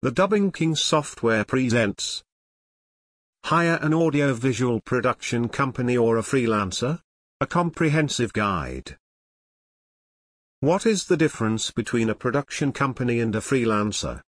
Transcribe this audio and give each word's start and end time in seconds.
The 0.00 0.12
Dubbing 0.12 0.52
King 0.52 0.76
software 0.76 1.44
presents 1.44 2.22
Hire 3.46 3.80
an 3.82 3.92
audio-visual 3.92 4.82
production 4.82 5.48
company 5.48 5.96
or 5.96 6.16
a 6.16 6.22
freelancer? 6.22 7.00
A 7.40 7.48
comprehensive 7.48 8.32
guide. 8.32 8.96
What 10.60 10.86
is 10.86 11.06
the 11.06 11.16
difference 11.16 11.72
between 11.72 12.08
a 12.08 12.14
production 12.14 12.70
company 12.70 13.18
and 13.18 13.34
a 13.34 13.40
freelancer? 13.40 14.20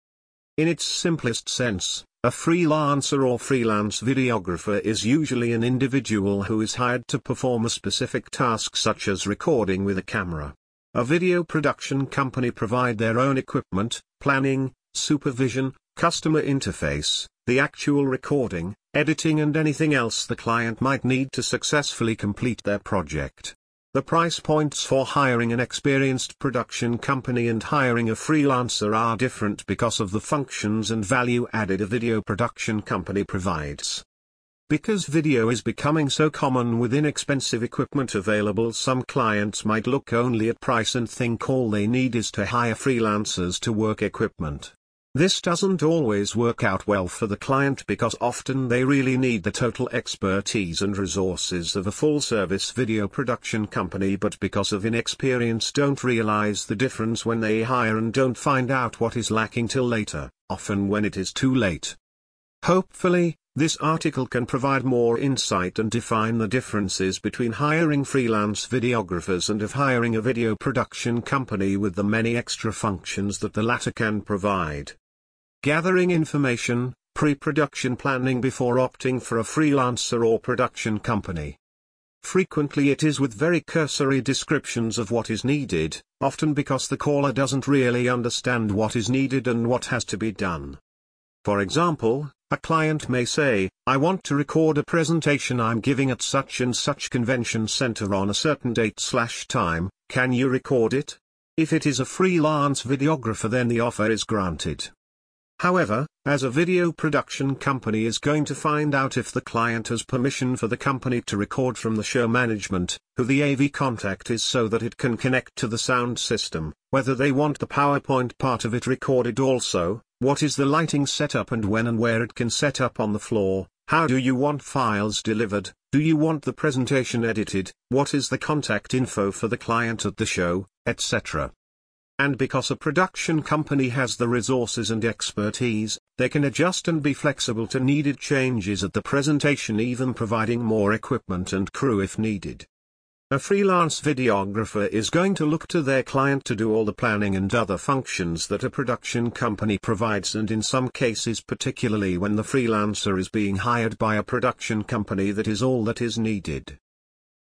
In 0.56 0.68
its 0.68 0.86
simplest 0.86 1.50
sense, 1.50 2.02
a 2.24 2.30
freelancer 2.30 3.22
or 3.22 3.38
freelance 3.38 4.00
videographer 4.00 4.80
is 4.80 5.04
usually 5.04 5.52
an 5.52 5.62
individual 5.62 6.44
who 6.44 6.62
is 6.62 6.76
hired 6.76 7.06
to 7.08 7.18
perform 7.18 7.66
a 7.66 7.70
specific 7.70 8.30
task 8.30 8.74
such 8.74 9.06
as 9.06 9.26
recording 9.26 9.84
with 9.84 9.98
a 9.98 10.02
camera. 10.02 10.54
A 10.94 11.04
video 11.04 11.44
production 11.44 12.06
company 12.06 12.50
provide 12.50 12.96
their 12.96 13.18
own 13.18 13.36
equipment, 13.36 14.00
planning, 14.18 14.72
supervision, 14.94 15.74
customer 15.96 16.42
interface, 16.42 17.26
the 17.46 17.58
actual 17.58 18.06
recording, 18.06 18.74
editing 18.94 19.40
and 19.40 19.56
anything 19.56 19.94
else 19.94 20.26
the 20.26 20.36
client 20.36 20.80
might 20.80 21.04
need 21.04 21.32
to 21.32 21.42
successfully 21.42 22.14
complete 22.14 22.62
their 22.64 22.78
project. 22.78 23.54
The 23.94 24.02
price 24.02 24.38
points 24.38 24.84
for 24.84 25.06
hiring 25.06 25.52
an 25.52 25.60
experienced 25.60 26.38
production 26.38 26.98
company 26.98 27.48
and 27.48 27.62
hiring 27.62 28.10
a 28.10 28.14
freelancer 28.14 28.94
are 28.94 29.16
different 29.16 29.64
because 29.66 29.98
of 29.98 30.10
the 30.10 30.20
functions 30.20 30.90
and 30.90 31.04
value 31.04 31.46
added 31.52 31.80
a 31.80 31.86
video 31.86 32.20
production 32.20 32.82
company 32.82 33.24
provides. 33.24 34.04
Because 34.68 35.06
video 35.06 35.48
is 35.48 35.62
becoming 35.62 36.10
so 36.10 36.28
common 36.28 36.78
with 36.78 36.92
inexpensive 36.92 37.62
equipment 37.62 38.14
available 38.14 38.74
some 38.74 39.02
clients 39.08 39.64
might 39.64 39.86
look 39.86 40.12
only 40.12 40.50
at 40.50 40.60
price 40.60 40.94
and 40.94 41.08
think 41.08 41.48
all 41.48 41.70
they 41.70 41.86
need 41.86 42.14
is 42.14 42.30
to 42.32 42.44
hire 42.44 42.74
freelancers 42.74 43.58
to 43.60 43.72
work 43.72 44.02
equipment. 44.02 44.74
This 45.18 45.40
doesn't 45.40 45.82
always 45.82 46.36
work 46.36 46.62
out 46.62 46.86
well 46.86 47.08
for 47.08 47.26
the 47.26 47.36
client 47.36 47.84
because 47.88 48.14
often 48.20 48.68
they 48.68 48.84
really 48.84 49.16
need 49.16 49.42
the 49.42 49.50
total 49.50 49.88
expertise 49.92 50.80
and 50.80 50.96
resources 50.96 51.74
of 51.74 51.88
a 51.88 51.90
full-service 51.90 52.70
video 52.70 53.08
production 53.08 53.66
company 53.66 54.14
but 54.14 54.38
because 54.38 54.72
of 54.72 54.86
inexperience 54.86 55.72
don't 55.72 56.04
realize 56.04 56.66
the 56.66 56.76
difference 56.76 57.26
when 57.26 57.40
they 57.40 57.64
hire 57.64 57.98
and 57.98 58.12
don't 58.12 58.38
find 58.38 58.70
out 58.70 59.00
what 59.00 59.16
is 59.16 59.28
lacking 59.28 59.66
till 59.66 59.82
later, 59.82 60.30
often 60.48 60.86
when 60.86 61.04
it 61.04 61.16
is 61.16 61.32
too 61.32 61.52
late. 61.52 61.96
Hopefully, 62.64 63.34
this 63.56 63.76
article 63.78 64.28
can 64.28 64.46
provide 64.46 64.84
more 64.84 65.18
insight 65.18 65.80
and 65.80 65.90
define 65.90 66.38
the 66.38 66.46
differences 66.46 67.18
between 67.18 67.50
hiring 67.50 68.04
freelance 68.04 68.68
videographers 68.68 69.50
and 69.50 69.62
of 69.62 69.72
hiring 69.72 70.14
a 70.14 70.20
video 70.20 70.54
production 70.54 71.22
company 71.22 71.76
with 71.76 71.96
the 71.96 72.04
many 72.04 72.36
extra 72.36 72.72
functions 72.72 73.40
that 73.40 73.54
the 73.54 73.64
latter 73.64 73.90
can 73.90 74.20
provide. 74.20 74.92
Gathering 75.68 76.12
information, 76.12 76.94
pre-production 77.14 77.94
planning 77.94 78.40
before 78.40 78.76
opting 78.76 79.20
for 79.20 79.38
a 79.38 79.42
freelancer 79.42 80.26
or 80.26 80.40
production 80.40 80.98
company. 80.98 81.58
Frequently 82.22 82.90
it 82.90 83.02
is 83.02 83.20
with 83.20 83.34
very 83.34 83.60
cursory 83.60 84.22
descriptions 84.22 84.96
of 84.96 85.10
what 85.10 85.28
is 85.28 85.44
needed, 85.44 86.00
often 86.22 86.54
because 86.54 86.88
the 86.88 86.96
caller 86.96 87.34
doesn't 87.34 87.68
really 87.68 88.08
understand 88.08 88.72
what 88.72 88.96
is 88.96 89.10
needed 89.10 89.46
and 89.46 89.68
what 89.68 89.84
has 89.84 90.06
to 90.06 90.16
be 90.16 90.32
done. 90.32 90.78
For 91.44 91.60
example, 91.60 92.32
a 92.50 92.56
client 92.56 93.10
may 93.10 93.26
say, 93.26 93.68
I 93.86 93.98
want 93.98 94.24
to 94.24 94.36
record 94.36 94.78
a 94.78 94.84
presentation 94.84 95.60
I'm 95.60 95.80
giving 95.80 96.10
at 96.10 96.22
such 96.22 96.62
and 96.62 96.74
such 96.74 97.10
convention 97.10 97.68
center 97.68 98.14
on 98.14 98.30
a 98.30 98.40
certain 98.48 98.72
date 98.72 99.00
slash 99.00 99.46
time, 99.48 99.90
can 100.08 100.32
you 100.32 100.48
record 100.48 100.94
it? 100.94 101.18
If 101.58 101.74
it 101.74 101.84
is 101.84 102.00
a 102.00 102.06
freelance 102.06 102.84
videographer 102.84 103.50
then 103.50 103.68
the 103.68 103.80
offer 103.80 104.10
is 104.10 104.24
granted. 104.24 104.88
However, 105.60 106.06
as 106.24 106.44
a 106.44 106.50
video 106.50 106.92
production 106.92 107.56
company 107.56 108.04
is 108.04 108.18
going 108.18 108.44
to 108.44 108.54
find 108.54 108.94
out 108.94 109.16
if 109.16 109.32
the 109.32 109.40
client 109.40 109.88
has 109.88 110.04
permission 110.04 110.54
for 110.54 110.68
the 110.68 110.76
company 110.76 111.20
to 111.22 111.36
record 111.36 111.76
from 111.76 111.96
the 111.96 112.04
show 112.04 112.28
management, 112.28 112.96
who 113.16 113.24
the 113.24 113.42
AV 113.42 113.72
contact 113.72 114.30
is 114.30 114.44
so 114.44 114.68
that 114.68 114.84
it 114.84 114.96
can 114.96 115.16
connect 115.16 115.56
to 115.56 115.66
the 115.66 115.78
sound 115.78 116.20
system, 116.20 116.72
whether 116.90 117.12
they 117.12 117.32
want 117.32 117.58
the 117.58 117.66
PowerPoint 117.66 118.38
part 118.38 118.64
of 118.64 118.72
it 118.72 118.86
recorded 118.86 119.40
also, 119.40 120.00
what 120.20 120.44
is 120.44 120.54
the 120.54 120.66
lighting 120.66 121.06
setup 121.06 121.50
and 121.50 121.64
when 121.64 121.88
and 121.88 121.98
where 121.98 122.22
it 122.22 122.36
can 122.36 122.50
set 122.50 122.80
up 122.80 123.00
on 123.00 123.12
the 123.12 123.18
floor, 123.18 123.66
how 123.88 124.06
do 124.06 124.16
you 124.16 124.36
want 124.36 124.62
files 124.62 125.22
delivered, 125.22 125.70
do 125.90 126.00
you 126.00 126.16
want 126.16 126.42
the 126.42 126.52
presentation 126.52 127.24
edited, 127.24 127.72
what 127.88 128.14
is 128.14 128.28
the 128.28 128.38
contact 128.38 128.94
info 128.94 129.32
for 129.32 129.48
the 129.48 129.56
client 129.56 130.06
at 130.06 130.18
the 130.18 130.26
show, 130.26 130.66
etc. 130.86 131.50
And 132.20 132.36
because 132.36 132.70
a 132.70 132.76
production 132.76 133.42
company 133.42 133.90
has 133.90 134.16
the 134.16 134.26
resources 134.26 134.90
and 134.90 135.04
expertise, 135.04 136.00
they 136.16 136.28
can 136.28 136.42
adjust 136.42 136.88
and 136.88 137.00
be 137.00 137.14
flexible 137.14 137.68
to 137.68 137.78
needed 137.78 138.18
changes 138.18 138.82
at 138.82 138.92
the 138.92 139.02
presentation 139.02 139.78
even 139.78 140.14
providing 140.14 140.60
more 140.60 140.92
equipment 140.92 141.52
and 141.52 141.72
crew 141.72 142.00
if 142.00 142.18
needed. 142.18 142.66
A 143.30 143.38
freelance 143.38 144.00
videographer 144.00 144.88
is 144.88 145.10
going 145.10 145.34
to 145.34 145.44
look 145.44 145.68
to 145.68 145.82
their 145.82 146.02
client 146.02 146.44
to 146.46 146.56
do 146.56 146.74
all 146.74 146.86
the 146.86 146.94
planning 146.94 147.36
and 147.36 147.54
other 147.54 147.76
functions 147.76 148.46
that 148.48 148.64
a 148.64 148.70
production 148.70 149.30
company 149.30 149.76
provides 149.76 150.34
and 150.34 150.50
in 150.50 150.62
some 150.62 150.88
cases 150.88 151.40
particularly 151.42 152.18
when 152.18 152.36
the 152.36 152.42
freelancer 152.42 153.18
is 153.18 153.28
being 153.28 153.56
hired 153.56 153.98
by 153.98 154.16
a 154.16 154.22
production 154.22 154.82
company 154.82 155.30
that 155.30 155.46
is 155.46 155.62
all 155.62 155.84
that 155.84 156.00
is 156.00 156.18
needed. 156.18 156.78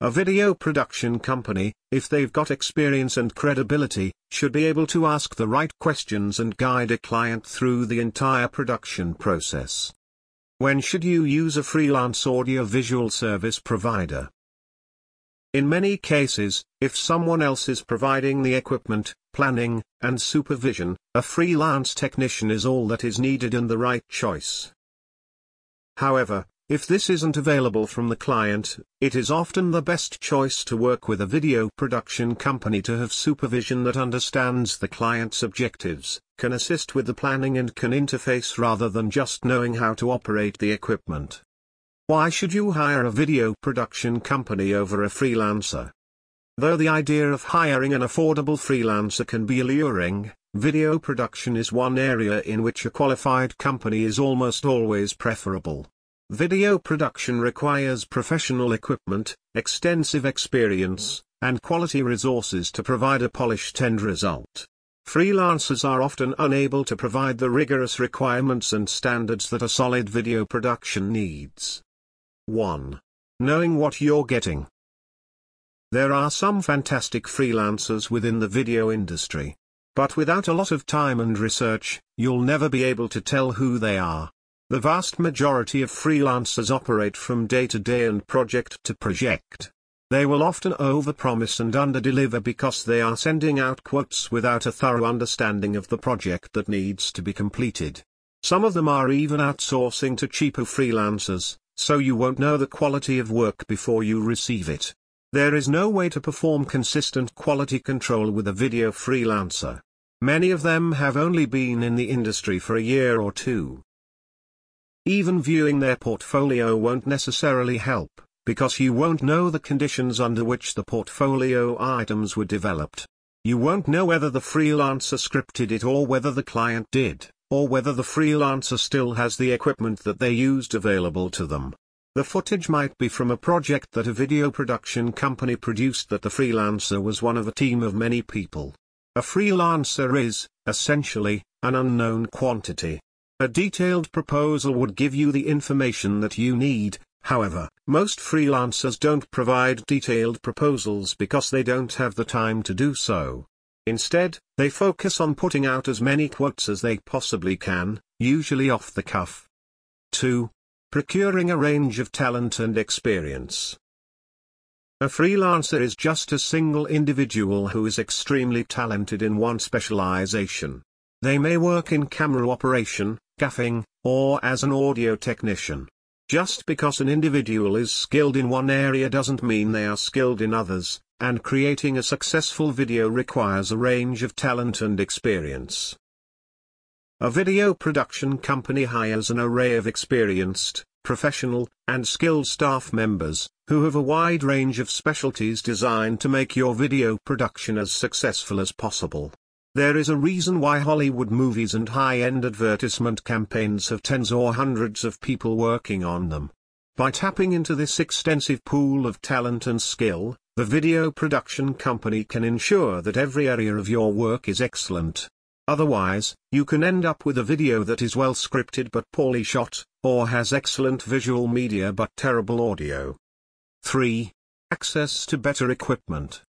A 0.01 0.11
video 0.11 0.53
production 0.53 1.19
company, 1.19 1.71
if 1.89 2.09
they've 2.09 2.33
got 2.33 2.51
experience 2.51 3.15
and 3.15 3.33
credibility, 3.33 4.11
should 4.29 4.51
be 4.51 4.65
able 4.65 4.85
to 4.87 5.05
ask 5.05 5.35
the 5.35 5.47
right 5.47 5.71
questions 5.79 6.37
and 6.37 6.57
guide 6.57 6.91
a 6.91 6.97
client 6.97 7.47
through 7.47 7.85
the 7.85 8.01
entire 8.01 8.49
production 8.49 9.13
process. 9.13 9.93
When 10.57 10.81
should 10.81 11.05
you 11.05 11.23
use 11.23 11.55
a 11.55 11.63
freelance 11.63 12.27
audio-visual 12.27 13.09
service 13.09 13.59
provider? 13.59 14.29
In 15.53 15.69
many 15.69 15.95
cases, 15.95 16.65
if 16.81 16.97
someone 16.97 17.41
else 17.41 17.69
is 17.69 17.81
providing 17.81 18.43
the 18.43 18.55
equipment, 18.55 19.13
planning, 19.31 19.81
and 20.01 20.21
supervision, 20.21 20.97
a 21.13 21.21
freelance 21.21 21.95
technician 21.95 22.51
is 22.51 22.65
all 22.65 22.85
that 22.89 23.05
is 23.05 23.17
needed 23.17 23.53
and 23.53 23.69
the 23.69 23.77
right 23.77 24.03
choice. 24.09 24.73
However, 25.95 26.45
if 26.67 26.87
this 26.87 27.11
isn't 27.11 27.37
available 27.37 27.85
from 27.85 28.07
the 28.07 28.15
client, 28.15 28.77
it 28.99 29.13
is 29.13 29.29
often 29.29 29.69
the 29.69 29.83
best 29.83 30.19
choice 30.19 30.63
to 30.63 30.75
work 30.75 31.07
with 31.07 31.21
a 31.21 31.25
video 31.27 31.69
production 31.77 32.33
company 32.33 32.81
to 32.81 32.97
have 32.97 33.13
supervision 33.13 33.83
that 33.83 33.95
understands 33.95 34.79
the 34.79 34.87
client's 34.87 35.43
objectives, 35.43 36.19
can 36.39 36.51
assist 36.51 36.95
with 36.95 37.05
the 37.05 37.13
planning 37.13 37.55
and 37.55 37.75
can 37.75 37.91
interface 37.91 38.57
rather 38.57 38.89
than 38.89 39.11
just 39.11 39.45
knowing 39.45 39.75
how 39.75 39.93
to 39.93 40.09
operate 40.09 40.57
the 40.57 40.71
equipment. 40.71 41.43
Why 42.07 42.29
should 42.29 42.51
you 42.51 42.71
hire 42.71 43.05
a 43.05 43.11
video 43.11 43.53
production 43.61 44.19
company 44.19 44.73
over 44.73 45.03
a 45.03 45.07
freelancer? 45.07 45.91
Though 46.57 46.77
the 46.77 46.87
idea 46.87 47.31
of 47.31 47.43
hiring 47.43 47.93
an 47.93 48.01
affordable 48.01 48.57
freelancer 48.57 49.27
can 49.27 49.45
be 49.45 49.59
alluring, 49.59 50.31
video 50.55 50.97
production 50.97 51.55
is 51.55 51.71
one 51.71 51.99
area 51.99 52.41
in 52.41 52.63
which 52.63 52.85
a 52.85 52.89
qualified 52.89 53.55
company 53.59 54.03
is 54.03 54.17
almost 54.17 54.65
always 54.65 55.13
preferable. 55.13 55.85
Video 56.31 56.79
production 56.79 57.39
requires 57.39 58.03
professional 58.03 58.73
equipment, 58.73 59.35
extensive 59.53 60.25
experience, 60.25 61.21
and 61.43 61.61
quality 61.61 62.01
resources 62.01 62.71
to 62.71 62.81
provide 62.81 63.21
a 63.21 63.29
polished 63.29 63.79
end 63.79 64.01
result. 64.01 64.65
Freelancers 65.07 65.87
are 65.87 66.01
often 66.01 66.33
unable 66.39 66.83
to 66.83 66.95
provide 66.95 67.37
the 67.37 67.51
rigorous 67.51 67.99
requirements 67.99 68.73
and 68.73 68.89
standards 68.89 69.51
that 69.51 69.61
a 69.61 69.69
solid 69.69 70.09
video 70.09 70.47
production 70.47 71.11
needs. 71.11 71.83
1. 72.47 72.99
Knowing 73.39 73.77
what 73.77 74.01
you're 74.01 74.25
getting. 74.25 74.65
There 75.91 76.11
are 76.11 76.31
some 76.31 76.63
fantastic 76.63 77.25
freelancers 77.25 78.09
within 78.09 78.39
the 78.39 78.47
video 78.47 78.89
industry. 78.89 79.57
But 79.95 80.17
without 80.17 80.47
a 80.47 80.53
lot 80.53 80.71
of 80.71 80.87
time 80.87 81.19
and 81.19 81.37
research, 81.37 82.01
you'll 82.17 82.41
never 82.41 82.67
be 82.67 82.83
able 82.83 83.09
to 83.09 83.21
tell 83.21 83.51
who 83.51 83.77
they 83.77 83.99
are. 83.99 84.31
The 84.67 84.79
vast 84.79 85.19
majority 85.19 85.83
of 85.83 85.91
freelancers 85.91 86.71
operate 86.71 87.15
from 87.15 87.45
day 87.45 87.67
to 87.67 87.77
day 87.77 88.07
and 88.07 88.25
project 88.25 88.83
to 88.85 88.95
project. 88.95 89.71
They 90.09 90.25
will 90.25 90.41
often 90.41 90.71
overpromise 90.73 91.59
and 91.59 91.71
underdeliver 91.71 92.41
because 92.41 92.83
they 92.83 92.99
are 92.99 93.15
sending 93.15 93.59
out 93.59 93.83
quotes 93.83 94.31
without 94.31 94.65
a 94.65 94.71
thorough 94.71 95.05
understanding 95.05 95.75
of 95.75 95.89
the 95.89 95.99
project 95.99 96.53
that 96.53 96.67
needs 96.67 97.11
to 97.11 97.21
be 97.21 97.31
completed. 97.31 98.01
Some 98.41 98.63
of 98.63 98.73
them 98.73 98.87
are 98.87 99.11
even 99.11 99.39
outsourcing 99.39 100.17
to 100.17 100.27
cheaper 100.27 100.63
freelancers, 100.63 101.57
so 101.77 101.99
you 101.99 102.15
won't 102.15 102.39
know 102.39 102.57
the 102.57 102.65
quality 102.65 103.19
of 103.19 103.29
work 103.29 103.67
before 103.67 104.03
you 104.03 104.19
receive 104.19 104.67
it. 104.67 104.95
There 105.31 105.53
is 105.53 105.69
no 105.69 105.89
way 105.89 106.09
to 106.09 106.19
perform 106.19 106.65
consistent 106.65 107.35
quality 107.35 107.77
control 107.77 108.31
with 108.31 108.47
a 108.47 108.53
video 108.53 108.91
freelancer. 108.91 109.81
Many 110.21 110.49
of 110.49 110.63
them 110.63 110.93
have 110.93 111.15
only 111.15 111.45
been 111.45 111.83
in 111.83 111.95
the 111.95 112.09
industry 112.09 112.57
for 112.57 112.75
a 112.75 112.81
year 112.81 113.21
or 113.21 113.31
two. 113.31 113.83
Even 115.07 115.39
viewing 115.39 115.79
their 115.79 115.95
portfolio 115.95 116.75
won't 116.75 117.05
necessarily 117.05 117.77
help, 117.77 118.09
because 118.43 118.79
you 118.79 118.91
won't 118.91 119.21
know 119.21 119.51
the 119.51 119.59
conditions 119.59 120.19
under 120.19 120.43
which 120.43 120.73
the 120.73 120.83
portfolio 120.83 121.77
items 121.79 122.35
were 122.35 122.43
developed. 122.45 123.05
You 123.43 123.59
won't 123.59 123.87
know 123.87 124.05
whether 124.05 124.31
the 124.31 124.39
freelancer 124.39 125.19
scripted 125.19 125.69
it 125.69 125.83
or 125.83 126.07
whether 126.07 126.31
the 126.31 126.41
client 126.41 126.87
did, 126.91 127.29
or 127.51 127.67
whether 127.67 127.93
the 127.93 128.01
freelancer 128.01 128.79
still 128.79 129.13
has 129.13 129.37
the 129.37 129.51
equipment 129.51 129.99
that 129.99 130.17
they 130.17 130.31
used 130.31 130.73
available 130.73 131.29
to 131.29 131.45
them. 131.45 131.75
The 132.15 132.23
footage 132.23 132.67
might 132.67 132.97
be 132.97 133.07
from 133.07 133.29
a 133.29 133.37
project 133.37 133.91
that 133.91 134.07
a 134.07 134.13
video 134.13 134.49
production 134.49 135.11
company 135.11 135.55
produced 135.55 136.09
that 136.09 136.23
the 136.23 136.29
freelancer 136.29 136.99
was 136.99 137.21
one 137.21 137.37
of 137.37 137.47
a 137.47 137.51
team 137.51 137.83
of 137.83 137.93
many 137.93 138.23
people. 138.23 138.73
A 139.15 139.21
freelancer 139.21 140.19
is, 140.19 140.47
essentially, 140.65 141.43
an 141.61 141.75
unknown 141.75 142.25
quantity. 142.25 142.99
A 143.41 143.49
detailed 143.49 144.09
proposal 144.13 144.73
would 144.75 144.95
give 144.95 145.13
you 145.13 145.29
the 145.33 145.47
information 145.47 146.21
that 146.21 146.37
you 146.37 146.55
need, 146.55 146.99
however, 147.23 147.67
most 147.85 148.17
freelancers 148.17 148.97
don't 148.97 149.29
provide 149.29 149.85
detailed 149.87 150.41
proposals 150.41 151.15
because 151.15 151.49
they 151.49 151.61
don't 151.61 151.93
have 151.95 152.15
the 152.15 152.23
time 152.23 152.63
to 152.63 152.73
do 152.73 152.95
so. 152.95 153.45
Instead, 153.85 154.39
they 154.55 154.69
focus 154.69 155.19
on 155.19 155.35
putting 155.35 155.65
out 155.65 155.89
as 155.89 156.01
many 156.01 156.29
quotes 156.29 156.69
as 156.69 156.79
they 156.79 156.97
possibly 156.99 157.57
can, 157.57 157.99
usually 158.19 158.69
off 158.69 158.93
the 158.93 159.03
cuff. 159.03 159.49
2. 160.13 160.49
Procuring 160.89 161.51
a 161.51 161.57
range 161.57 161.99
of 161.99 162.13
talent 162.13 162.59
and 162.59 162.77
experience. 162.77 163.77
A 165.01 165.07
freelancer 165.07 165.81
is 165.81 165.97
just 165.97 166.31
a 166.31 166.39
single 166.39 166.87
individual 166.87 167.67
who 167.67 167.85
is 167.85 167.99
extremely 167.99 168.63
talented 168.63 169.21
in 169.21 169.35
one 169.35 169.59
specialization. 169.59 170.83
They 171.21 171.37
may 171.37 171.57
work 171.57 171.91
in 171.91 172.05
camera 172.05 172.49
operation, 172.49 173.19
gaffing, 173.39 173.83
or 174.03 174.39
as 174.43 174.63
an 174.63 174.71
audio 174.71 175.15
technician. 175.15 175.87
Just 176.29 176.65
because 176.65 177.01
an 177.01 177.09
individual 177.09 177.75
is 177.75 177.91
skilled 177.91 178.35
in 178.35 178.49
one 178.49 178.69
area 178.69 179.09
doesn't 179.09 179.43
mean 179.43 179.71
they 179.71 179.85
are 179.85 179.97
skilled 179.97 180.41
in 180.41 180.53
others, 180.53 180.99
and 181.19 181.43
creating 181.43 181.97
a 181.97 182.03
successful 182.03 182.71
video 182.71 183.07
requires 183.07 183.71
a 183.71 183.77
range 183.77 184.23
of 184.23 184.35
talent 184.35 184.81
and 184.81 184.99
experience. 184.99 185.95
A 187.21 187.29
video 187.29 187.73
production 187.73 188.37
company 188.37 188.83
hires 188.85 189.29
an 189.29 189.39
array 189.39 189.75
of 189.75 189.87
experienced, 189.87 190.83
professional, 191.03 191.69
and 191.87 192.07
skilled 192.07 192.47
staff 192.47 192.91
members, 192.91 193.49
who 193.67 193.83
have 193.83 193.95
a 193.95 194.01
wide 194.01 194.43
range 194.43 194.79
of 194.79 194.89
specialties 194.89 195.61
designed 195.61 196.19
to 196.19 196.27
make 196.27 196.55
your 196.55 196.75
video 196.75 197.17
production 197.25 197.77
as 197.77 197.91
successful 197.91 198.59
as 198.59 198.71
possible. 198.71 199.31
There 199.75 199.97
is 199.97 200.07
a 200.07 200.15
reason 200.15 200.61
why 200.61 200.79
Hollywood 200.79 201.29
movies 201.29 201.73
and 201.73 201.89
high-end 201.89 202.45
advertisement 202.45 203.25
campaigns 203.25 203.89
have 203.89 204.01
tens 204.01 204.31
or 204.31 204.53
hundreds 204.53 205.03
of 205.03 205.19
people 205.19 205.57
working 205.57 206.01
on 206.01 206.29
them. 206.29 206.51
By 206.95 207.11
tapping 207.11 207.51
into 207.51 207.75
this 207.75 207.99
extensive 207.99 208.63
pool 208.63 209.05
of 209.05 209.21
talent 209.21 209.67
and 209.67 209.81
skill, 209.81 210.37
the 210.55 210.63
video 210.63 211.11
production 211.11 211.73
company 211.73 212.23
can 212.23 212.45
ensure 212.45 213.01
that 213.01 213.17
every 213.17 213.49
area 213.49 213.75
of 213.75 213.89
your 213.89 214.13
work 214.13 214.47
is 214.47 214.61
excellent. 214.61 215.27
Otherwise, 215.67 216.37
you 216.53 216.63
can 216.63 216.81
end 216.81 217.03
up 217.03 217.25
with 217.25 217.37
a 217.37 217.43
video 217.43 217.83
that 217.83 218.01
is 218.01 218.15
well 218.15 218.33
scripted 218.33 218.91
but 218.93 219.03
poorly 219.11 219.43
shot, 219.43 219.83
or 220.03 220.29
has 220.29 220.53
excellent 220.53 221.03
visual 221.03 221.49
media 221.49 221.91
but 221.91 222.11
terrible 222.15 222.71
audio. 222.71 223.17
3. 223.83 224.31
Access 224.71 225.25
to 225.25 225.37
better 225.37 225.69
equipment. 225.69 226.43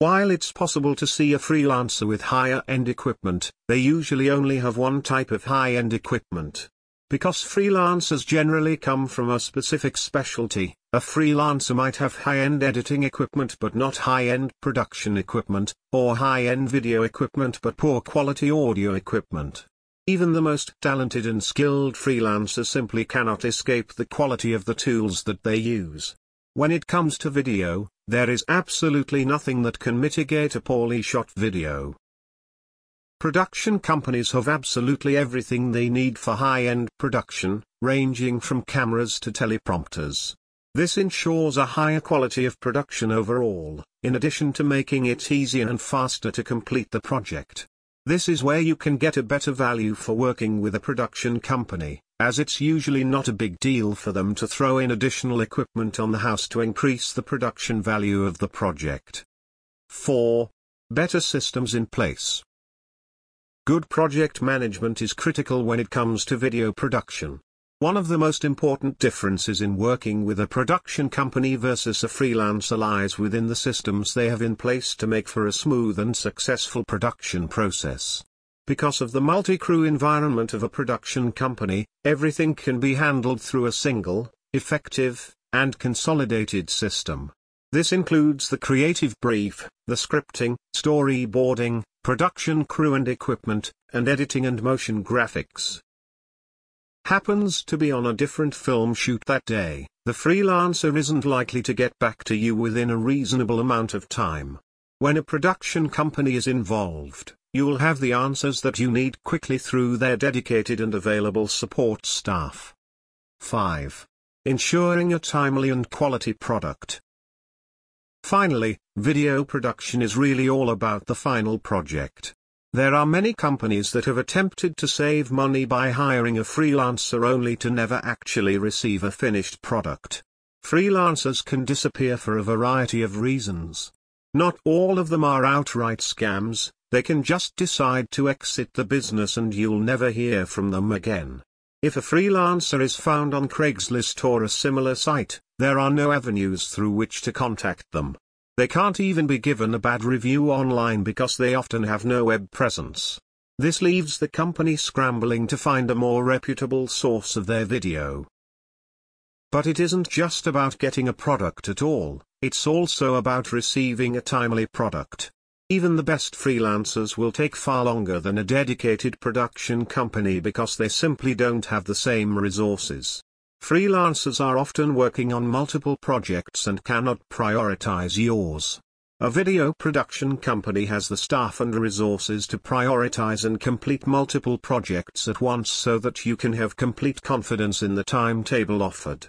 While 0.00 0.30
it's 0.30 0.52
possible 0.52 0.94
to 0.94 1.08
see 1.08 1.32
a 1.32 1.40
freelancer 1.40 2.06
with 2.06 2.22
higher-end 2.22 2.88
equipment, 2.88 3.50
they 3.66 3.78
usually 3.78 4.30
only 4.30 4.58
have 4.58 4.76
one 4.76 5.02
type 5.02 5.32
of 5.32 5.46
high-end 5.46 5.92
equipment. 5.92 6.68
Because 7.10 7.38
freelancers 7.38 8.24
generally 8.24 8.76
come 8.76 9.08
from 9.08 9.28
a 9.28 9.40
specific 9.40 9.96
specialty, 9.96 10.76
a 10.92 11.00
freelancer 11.00 11.74
might 11.74 11.96
have 11.96 12.14
high-end 12.14 12.62
editing 12.62 13.02
equipment 13.02 13.56
but 13.58 13.74
not 13.74 13.96
high-end 13.96 14.52
production 14.62 15.16
equipment, 15.16 15.74
or 15.90 16.14
high-end 16.14 16.70
video 16.70 17.02
equipment 17.02 17.58
but 17.60 17.76
poor 17.76 18.00
quality 18.00 18.52
audio 18.52 18.94
equipment. 18.94 19.66
Even 20.06 20.32
the 20.32 20.40
most 20.40 20.74
talented 20.80 21.26
and 21.26 21.42
skilled 21.42 21.96
freelancer 21.96 22.64
simply 22.64 23.04
cannot 23.04 23.44
escape 23.44 23.94
the 23.94 24.06
quality 24.06 24.52
of 24.52 24.64
the 24.64 24.74
tools 24.74 25.24
that 25.24 25.42
they 25.42 25.56
use. 25.56 26.14
When 26.54 26.70
it 26.70 26.86
comes 26.86 27.18
to 27.18 27.30
video, 27.30 27.88
there 28.08 28.30
is 28.30 28.42
absolutely 28.48 29.22
nothing 29.22 29.60
that 29.62 29.78
can 29.78 30.00
mitigate 30.00 30.56
a 30.56 30.60
poorly 30.62 31.02
shot 31.02 31.30
video. 31.32 31.94
Production 33.20 33.78
companies 33.78 34.32
have 34.32 34.48
absolutely 34.48 35.14
everything 35.14 35.72
they 35.72 35.90
need 35.90 36.18
for 36.18 36.34
high-end 36.34 36.88
production, 36.98 37.62
ranging 37.82 38.40
from 38.40 38.62
cameras 38.62 39.20
to 39.20 39.30
teleprompters. 39.30 40.34
This 40.74 40.96
ensures 40.96 41.58
a 41.58 41.66
higher 41.66 42.00
quality 42.00 42.46
of 42.46 42.58
production 42.60 43.12
overall, 43.12 43.84
in 44.02 44.16
addition 44.16 44.54
to 44.54 44.64
making 44.64 45.04
it 45.04 45.30
easier 45.30 45.68
and 45.68 45.80
faster 45.80 46.30
to 46.30 46.42
complete 46.42 46.90
the 46.90 47.00
project. 47.00 47.66
This 48.08 48.26
is 48.26 48.42
where 48.42 48.58
you 48.58 48.74
can 48.74 48.96
get 48.96 49.18
a 49.18 49.22
better 49.22 49.52
value 49.52 49.92
for 49.92 50.14
working 50.14 50.62
with 50.62 50.74
a 50.74 50.80
production 50.80 51.40
company, 51.40 52.00
as 52.18 52.38
it's 52.38 52.58
usually 52.58 53.04
not 53.04 53.28
a 53.28 53.34
big 53.34 53.60
deal 53.60 53.94
for 53.94 54.12
them 54.12 54.34
to 54.36 54.46
throw 54.48 54.78
in 54.78 54.90
additional 54.90 55.42
equipment 55.42 56.00
on 56.00 56.10
the 56.10 56.20
house 56.20 56.48
to 56.48 56.62
increase 56.62 57.12
the 57.12 57.22
production 57.22 57.82
value 57.82 58.24
of 58.24 58.38
the 58.38 58.48
project. 58.48 59.26
4. 59.90 60.48
Better 60.90 61.20
systems 61.20 61.74
in 61.74 61.84
place. 61.84 62.42
Good 63.66 63.90
project 63.90 64.40
management 64.40 65.02
is 65.02 65.12
critical 65.12 65.62
when 65.62 65.78
it 65.78 65.90
comes 65.90 66.24
to 66.24 66.38
video 66.38 66.72
production. 66.72 67.40
One 67.80 67.96
of 67.96 68.08
the 68.08 68.18
most 68.18 68.44
important 68.44 68.98
differences 68.98 69.60
in 69.60 69.76
working 69.76 70.24
with 70.24 70.40
a 70.40 70.48
production 70.48 71.08
company 71.08 71.54
versus 71.54 72.02
a 72.02 72.08
freelancer 72.08 72.76
lies 72.76 73.20
within 73.20 73.46
the 73.46 73.54
systems 73.54 74.14
they 74.14 74.28
have 74.28 74.42
in 74.42 74.56
place 74.56 74.96
to 74.96 75.06
make 75.06 75.28
for 75.28 75.46
a 75.46 75.52
smooth 75.52 75.96
and 75.96 76.16
successful 76.16 76.82
production 76.82 77.46
process. 77.46 78.24
Because 78.66 79.00
of 79.00 79.12
the 79.12 79.20
multi-crew 79.20 79.84
environment 79.84 80.52
of 80.54 80.64
a 80.64 80.68
production 80.68 81.30
company, 81.30 81.86
everything 82.04 82.56
can 82.56 82.80
be 82.80 82.96
handled 82.96 83.40
through 83.40 83.66
a 83.66 83.70
single, 83.70 84.28
effective, 84.52 85.32
and 85.52 85.78
consolidated 85.78 86.70
system. 86.70 87.30
This 87.70 87.92
includes 87.92 88.48
the 88.48 88.58
creative 88.58 89.14
brief, 89.20 89.68
the 89.86 89.94
scripting, 89.94 90.56
storyboarding, 90.74 91.84
production 92.02 92.64
crew 92.64 92.94
and 92.94 93.06
equipment, 93.06 93.70
and 93.92 94.08
editing 94.08 94.46
and 94.46 94.64
motion 94.64 95.04
graphics. 95.04 95.80
Happens 97.04 97.64
to 97.64 97.76
be 97.76 97.90
on 97.90 98.06
a 98.06 98.12
different 98.12 98.54
film 98.54 98.94
shoot 98.94 99.22
that 99.26 99.44
day, 99.44 99.86
the 100.04 100.12
freelancer 100.12 100.96
isn't 100.96 101.24
likely 101.24 101.62
to 101.62 101.74
get 101.74 101.98
back 101.98 102.24
to 102.24 102.34
you 102.34 102.54
within 102.54 102.90
a 102.90 102.96
reasonable 102.96 103.60
amount 103.60 103.94
of 103.94 104.08
time. 104.08 104.58
When 105.00 105.16
a 105.16 105.22
production 105.22 105.88
company 105.88 106.34
is 106.34 106.46
involved, 106.46 107.34
you'll 107.52 107.78
have 107.78 108.00
the 108.00 108.12
answers 108.12 108.60
that 108.62 108.78
you 108.78 108.90
need 108.90 109.22
quickly 109.22 109.58
through 109.58 109.96
their 109.96 110.16
dedicated 110.16 110.80
and 110.80 110.94
available 110.94 111.46
support 111.46 112.04
staff. 112.04 112.74
5. 113.40 114.06
Ensuring 114.44 115.12
a 115.12 115.18
timely 115.18 115.70
and 115.70 115.88
quality 115.90 116.32
product. 116.32 117.00
Finally, 118.22 118.78
video 118.96 119.44
production 119.44 120.02
is 120.02 120.16
really 120.16 120.48
all 120.48 120.70
about 120.70 121.06
the 121.06 121.14
final 121.14 121.58
project. 121.58 122.34
There 122.74 122.94
are 122.94 123.06
many 123.06 123.32
companies 123.32 123.92
that 123.92 124.04
have 124.04 124.18
attempted 124.18 124.76
to 124.76 124.86
save 124.86 125.30
money 125.30 125.64
by 125.64 125.90
hiring 125.90 126.38
a 126.38 126.42
freelancer 126.42 127.26
only 127.26 127.56
to 127.56 127.70
never 127.70 128.00
actually 128.04 128.58
receive 128.58 129.02
a 129.02 129.10
finished 129.10 129.62
product. 129.62 130.22
Freelancers 130.62 131.42
can 131.42 131.64
disappear 131.64 132.18
for 132.18 132.36
a 132.36 132.42
variety 132.42 133.00
of 133.00 133.20
reasons. 133.20 133.90
Not 134.34 134.58
all 134.64 134.98
of 134.98 135.08
them 135.08 135.24
are 135.24 135.46
outright 135.46 136.00
scams, 136.00 136.70
they 136.90 137.02
can 137.02 137.22
just 137.22 137.56
decide 137.56 138.10
to 138.10 138.28
exit 138.28 138.74
the 138.74 138.84
business 138.84 139.38
and 139.38 139.54
you'll 139.54 139.80
never 139.80 140.10
hear 140.10 140.44
from 140.44 140.70
them 140.70 140.92
again. 140.92 141.42
If 141.80 141.96
a 141.96 142.02
freelancer 142.02 142.82
is 142.82 142.96
found 142.96 143.32
on 143.32 143.48
Craigslist 143.48 144.22
or 144.24 144.42
a 144.42 144.48
similar 144.48 144.94
site, 144.94 145.40
there 145.58 145.78
are 145.78 145.90
no 145.90 146.12
avenues 146.12 146.68
through 146.68 146.90
which 146.90 147.22
to 147.22 147.32
contact 147.32 147.86
them. 147.92 148.16
They 148.58 148.66
can't 148.66 148.98
even 148.98 149.28
be 149.28 149.38
given 149.38 149.72
a 149.72 149.78
bad 149.78 150.02
review 150.02 150.50
online 150.50 151.04
because 151.04 151.36
they 151.36 151.54
often 151.54 151.84
have 151.84 152.04
no 152.04 152.24
web 152.24 152.50
presence. 152.50 153.20
This 153.56 153.80
leaves 153.80 154.18
the 154.18 154.26
company 154.26 154.74
scrambling 154.74 155.46
to 155.46 155.56
find 155.56 155.88
a 155.88 155.94
more 155.94 156.24
reputable 156.24 156.88
source 156.88 157.36
of 157.36 157.46
their 157.46 157.64
video. 157.64 158.26
But 159.52 159.68
it 159.68 159.78
isn't 159.78 160.08
just 160.08 160.48
about 160.48 160.80
getting 160.80 161.06
a 161.06 161.12
product 161.12 161.68
at 161.68 161.82
all, 161.82 162.20
it's 162.42 162.66
also 162.66 163.14
about 163.14 163.52
receiving 163.52 164.16
a 164.16 164.20
timely 164.20 164.66
product. 164.66 165.30
Even 165.68 165.94
the 165.94 166.02
best 166.02 166.34
freelancers 166.34 167.16
will 167.16 167.30
take 167.30 167.54
far 167.54 167.84
longer 167.84 168.18
than 168.18 168.38
a 168.38 168.42
dedicated 168.42 169.20
production 169.20 169.86
company 169.86 170.40
because 170.40 170.76
they 170.76 170.88
simply 170.88 171.32
don't 171.32 171.66
have 171.66 171.84
the 171.84 171.94
same 171.94 172.36
resources. 172.36 173.22
Freelancers 173.62 174.40
are 174.42 174.56
often 174.56 174.94
working 174.94 175.32
on 175.32 175.46
multiple 175.46 175.96
projects 175.98 176.66
and 176.66 176.82
cannot 176.84 177.20
prioritize 177.28 178.16
yours. 178.16 178.80
A 179.20 179.28
video 179.30 179.72
production 179.72 180.36
company 180.36 180.86
has 180.86 181.08
the 181.08 181.16
staff 181.16 181.60
and 181.60 181.74
resources 181.74 182.46
to 182.46 182.58
prioritize 182.58 183.44
and 183.44 183.60
complete 183.60 184.06
multiple 184.06 184.58
projects 184.58 185.28
at 185.28 185.40
once 185.40 185.70
so 185.70 185.98
that 185.98 186.24
you 186.24 186.36
can 186.36 186.52
have 186.52 186.76
complete 186.76 187.20
confidence 187.20 187.82
in 187.82 187.94
the 187.94 188.04
timetable 188.04 188.82
offered. 188.82 189.28